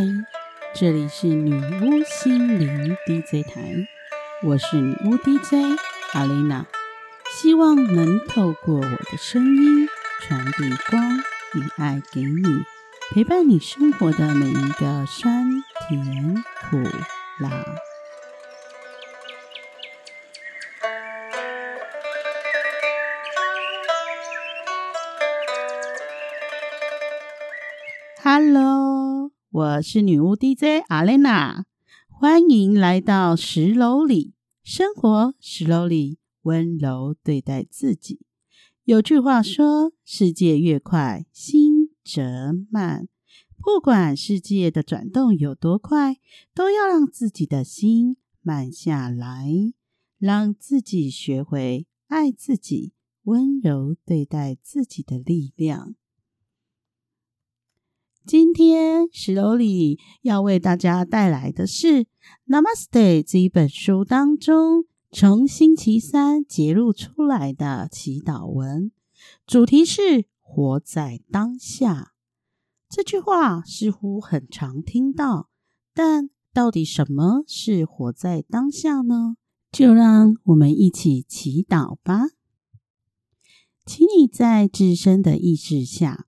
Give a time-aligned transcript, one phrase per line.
[0.00, 0.06] 嗨，
[0.72, 3.86] 这里是女巫心灵 DJ 台，
[4.42, 5.78] 我是女巫 DJ
[6.14, 6.64] 阿丽娜，
[7.30, 9.86] 希望能透过我的声音
[10.22, 11.18] 传递光
[11.52, 12.64] 与爱给你，
[13.10, 16.78] 陪伴你生活的每一个酸甜苦
[17.38, 17.50] 辣。
[28.22, 31.66] Hello，我是女巫 DJ 阿莲娜，
[32.06, 34.32] 欢迎来到十楼里
[34.62, 35.34] 生活。
[35.40, 38.20] 十楼里温柔对待自己。
[38.84, 43.08] 有句话说：“世界越快，心则慢。”
[43.58, 46.18] 不管世界的转动有多快，
[46.54, 49.48] 都要让自己的心慢下来，
[50.16, 52.92] 让自己学会爱自己，
[53.24, 55.96] 温柔对待自己的力量。
[58.30, 62.04] 今天石楼里要为大家带来的是
[62.46, 62.88] 《Namaste》
[63.26, 68.92] 这一本书当中从星期三揭露出来的祈祷文，
[69.48, 72.12] 主题是“活在当下”。
[72.88, 75.48] 这句话似乎很常听到，
[75.92, 79.34] 但到底什么是活在当下呢？
[79.72, 82.26] 就让我们一起祈祷吧。
[83.84, 86.26] 请你在自身的意识下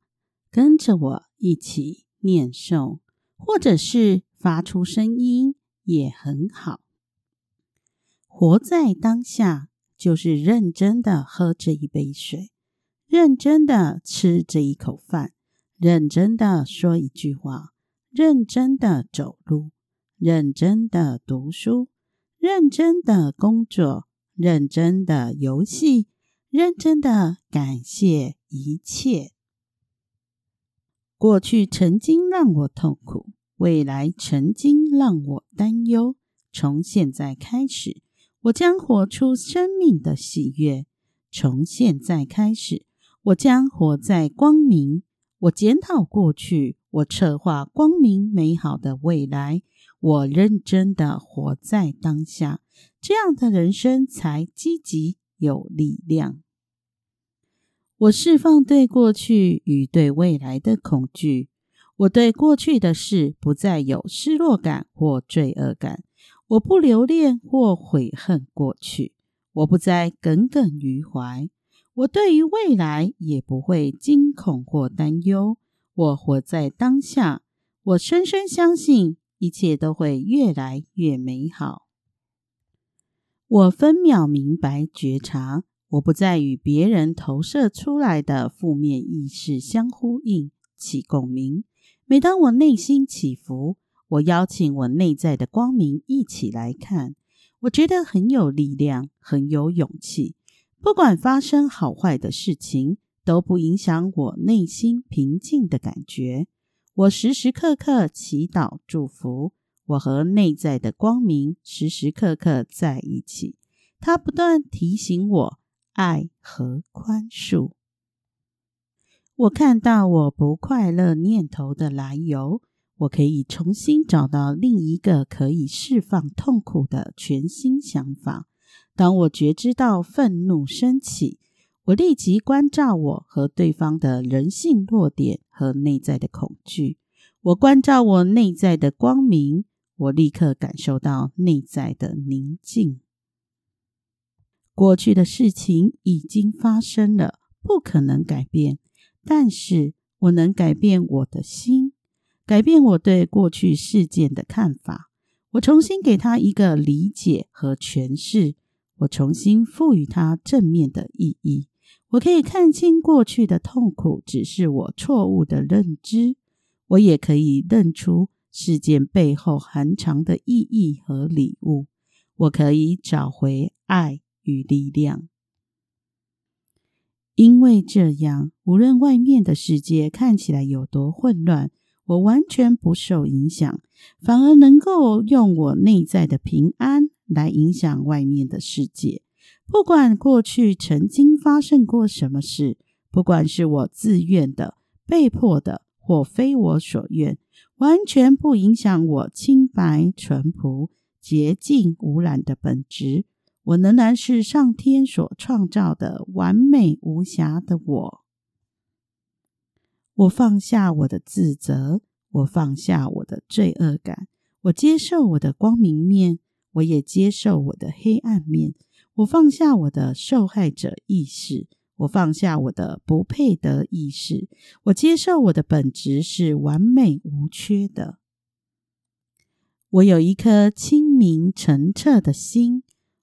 [0.50, 1.31] 跟着我。
[1.42, 3.00] 一起念诵，
[3.36, 6.80] 或者是发出声音也很好。
[8.28, 12.52] 活在当下，就是认真的喝这一杯水，
[13.08, 15.32] 认真的吃这一口饭，
[15.76, 17.72] 认真的说一句话，
[18.08, 19.72] 认真的走路，
[20.18, 21.88] 认真的读书，
[22.38, 26.06] 认真的工作，认真的游戏，
[26.50, 29.32] 认真的感谢一切。
[31.23, 33.28] 过去曾经让我痛苦，
[33.59, 36.16] 未来曾经让我担忧。
[36.53, 38.03] 从现在开始，
[38.41, 40.84] 我将活出生命的喜悦。
[41.31, 42.87] 从现在开始，
[43.22, 45.05] 我将活在光明。
[45.38, 49.62] 我检讨过去，我策划光明美好的未来。
[50.00, 52.61] 我认真的活在当下，
[53.00, 56.41] 这样的人生才积极有力量。
[58.02, 61.48] 我释放对过去与对未来的恐惧。
[61.98, 66.02] 我对过去的事不再有失落感或罪恶感。
[66.48, 69.14] 我不留恋或悔恨过去。
[69.52, 71.48] 我不再耿耿于怀。
[71.94, 75.58] 我对于未来也不会惊恐或担忧。
[75.94, 77.42] 我活在当下。
[77.84, 81.86] 我深深相信一切都会越来越美好。
[83.46, 85.62] 我分秒明白觉察。
[85.92, 91.64] 我不再与别人投射出来的负面意识相呼应、起共鸣。
[92.06, 93.76] 每当我内心起伏，
[94.08, 97.14] 我邀请我内在的光明一起来看，
[97.60, 100.34] 我觉得很有力量，很有勇气。
[100.81, 106.47] 不管发生好坏的事情，都不影响我内心平静的感觉。
[106.94, 109.52] 我时时刻刻祈祷祝福，
[109.84, 113.56] 我和内在的光明时时刻刻在一起。
[114.00, 115.58] 它不断提醒我。
[115.92, 117.72] 爱和宽恕。
[119.34, 122.60] 我看到我不快乐念头的来由，
[122.98, 128.47] 我可以重新找到另一个可以释放痛苦的全新想法。
[128.94, 131.38] 当我觉知到愤怒升起，
[131.84, 136.98] 我立即关照我和对方的人性弱点和内在的恐惧。
[137.41, 139.64] 我关照我内在的光明，
[139.97, 143.00] 我立刻感受到内在的宁静。
[144.75, 148.78] 过去的事情已经发生了，不可能改变。
[149.25, 151.93] 但是我能改变我的心，
[152.47, 155.11] 改变我对过去事件的看法。
[155.53, 158.55] 我重新给他一个理解和诠释，
[159.00, 161.69] 我重新赋予它正面的意义。
[162.12, 166.37] 我可以看清过去的痛苦只是我错误的认知，
[166.88, 171.87] 我也可以认出事件背后含藏的意义和礼物。
[172.37, 174.20] 我可以找回爱。
[174.43, 175.29] 与力量，
[177.35, 181.71] 因为这样，无论外面的世界看起来有多混乱，
[182.05, 183.81] 我完全不受影响，
[184.21, 189.23] 反而能够用我内在的平安来影响外面的世界。
[189.67, 192.77] 不管过去曾经发生过什么事，
[193.11, 197.39] 不管是我自愿的、被迫的或非我所愿，
[197.77, 200.91] 完全不影响我清白、淳朴、
[201.21, 203.25] 洁净、无染的本质。
[203.64, 208.25] 我仍然是上天所创造的完美无瑕的我。
[210.14, 212.00] 我放下我的自责，
[212.31, 214.29] 我放下我的罪恶感，
[214.62, 216.38] 我接受我的光明面，
[216.73, 218.75] 我也接受我的黑暗面。
[219.14, 221.67] 我放下我的受害者意识，
[221.97, 224.49] 我放下我的不配得意识，
[224.85, 228.19] 我接受我的本质是完美无缺的。
[229.91, 232.82] 我有一颗清明澄澈的心，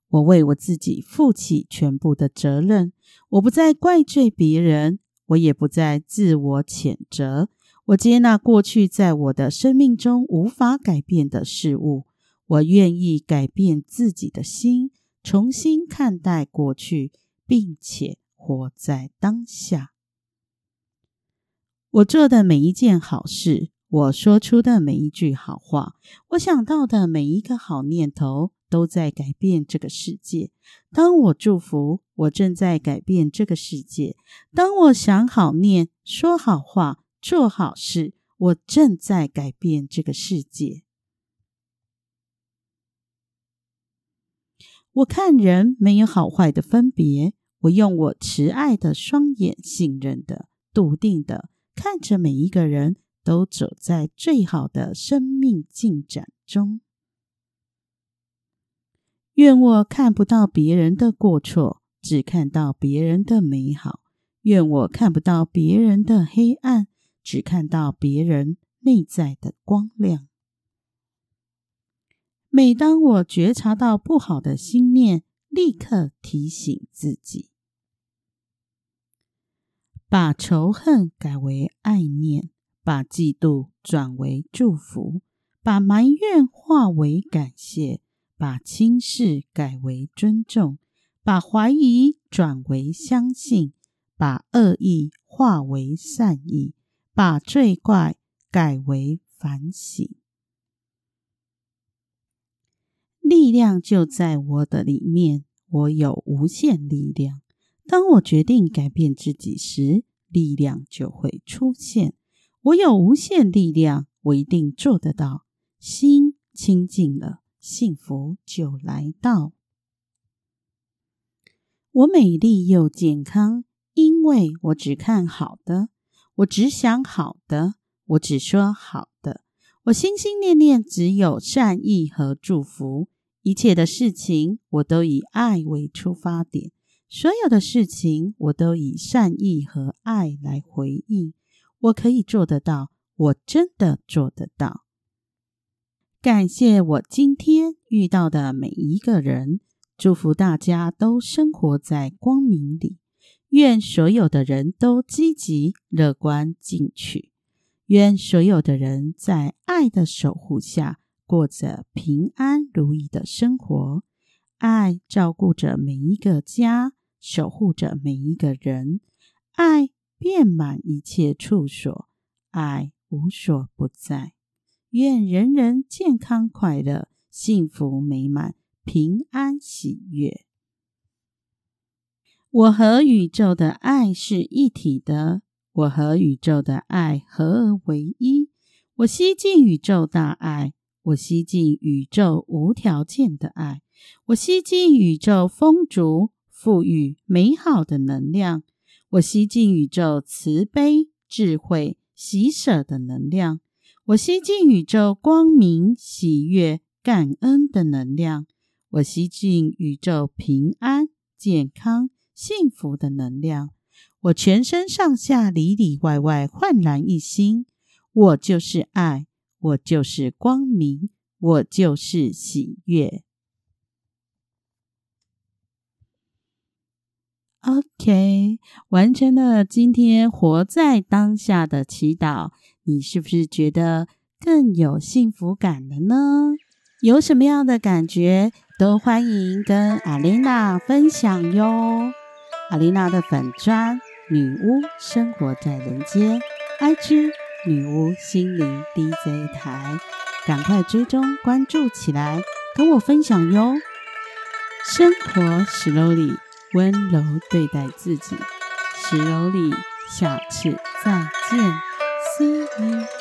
[0.10, 2.94] 我为我自己负起全部的责任。
[3.30, 7.50] 我不再怪罪别人，我也不再自我谴责。
[7.86, 12.06] 我接纳过去在我的生命中无法改变的事物。
[12.46, 14.92] 我愿意改变自己的心，
[15.22, 17.12] 重新看待过去，
[17.46, 19.92] 并且活在当下。
[21.92, 23.70] 我做的每一件好事。
[23.92, 25.96] 我说出的每一句好话，
[26.30, 30.52] 我想到的每一个好念头，都在改变这个世界。
[30.92, 34.16] 当我祝福，我正在改变这个世界；
[34.54, 40.84] 当我想好念、说好话、做好事，我正在改变这个世界。
[44.92, 52.98] 我看人没有好坏的分别，我用我慈爱的双眼，信任的、笃定的看着每一个人。
[53.22, 56.82] 都走在最好的生命进展中。
[59.40, 64.02] 愿我看不到别人的过错，只看到别人的美好；
[64.42, 66.88] 愿我看不到别人的黑暗，
[67.24, 70.28] 只看到别人内在的光亮。
[72.50, 77.50] 每当我觉察到不好的心念，立刻提醒自己，
[80.10, 82.50] 把仇恨改为爱念。
[82.82, 85.22] 把嫉妒转为祝福，
[85.62, 88.02] 把埋怨化为感谢，
[88.40, 90.80] 把轻视改为尊重，
[91.24, 93.74] 把怀疑转为相信，
[94.16, 96.74] 把恶意化为善意，
[97.14, 98.16] 把罪怪
[98.50, 100.10] 改为反省。
[103.20, 107.42] 力量就在我的里面，我有无限力量。
[107.86, 112.14] 当我决定改变自己时，力量就会出现。
[112.62, 115.46] 我有无限力量，我一定做得到。
[115.78, 119.54] 心清净了，幸福就来到。
[121.92, 125.90] 我美丽又健康，因为我只看好的，
[126.36, 127.76] 我只想好的，
[128.06, 129.44] 我只说好的。
[129.84, 133.10] 我心心念念只有善意和祝福，
[133.42, 136.72] 一切的事情我都以爱为出发点，
[137.10, 141.34] 所有的事情我都以善意和爱来回应。
[141.80, 144.84] 我可以做得到，我真的做得到。
[146.22, 149.62] 感谢我今天遇到的每一个人，
[149.98, 152.98] 祝福大家都生活在光明里。
[153.50, 157.32] 愿所有的人都积极、乐观、进取。
[157.86, 164.04] 愿所有的人在爱的守护下，过着平安如意的生活。
[164.58, 169.00] 爱照顾着每一个家，守护着每一个人。
[169.54, 169.90] 爱。
[170.22, 172.10] 遍满一切处所，
[172.50, 174.34] 爱无所不在。
[174.92, 180.46] 愿人人健康快乐、幸福美满、平安喜悦。
[182.50, 188.50] 我和宇宙的爱是一体的，我和宇宙的爱合而为一。
[188.96, 190.74] 我吸进宇宙大爱，
[191.04, 193.84] 我吸进宇宙无条件的爱，
[194.26, 198.64] 我吸进宇宙丰足、富裕、美好的能量。
[199.10, 203.60] 我吸进宇宙慈悲、智慧、喜舍的能量；
[204.10, 208.46] 我吸进宇宙光明、喜悦、感恩的能量；
[208.90, 213.70] 我吸进宇宙平安、健康、幸福的能量。
[214.22, 217.68] 我全身上下里里外外焕然一新。
[218.12, 219.28] 我就是爱，
[219.60, 223.22] 我就是光明，我就是喜悦。
[227.62, 232.52] OK，完成了今天活在当下的祈祷，
[232.90, 234.08] 你是不是觉得
[234.44, 236.56] 更有幸福感了呢？
[237.04, 242.12] 有什么样的感觉，都欢迎跟阿琳娜分享哟。
[242.72, 246.42] 阿琳娜的粉砖女巫生活在人间
[246.80, 247.30] ，IG
[247.68, 250.00] 女巫心灵 DJ 台，
[250.48, 252.42] 赶快追踪关注起来，
[252.76, 253.76] 跟我分享哟。
[254.84, 256.38] 生活 slowly。
[256.74, 258.36] 温柔对待自己，
[258.96, 259.74] 石柔里，
[260.08, 260.72] 下次
[261.04, 261.89] 再见
[262.40, 262.46] 秘
[262.78, 263.19] 密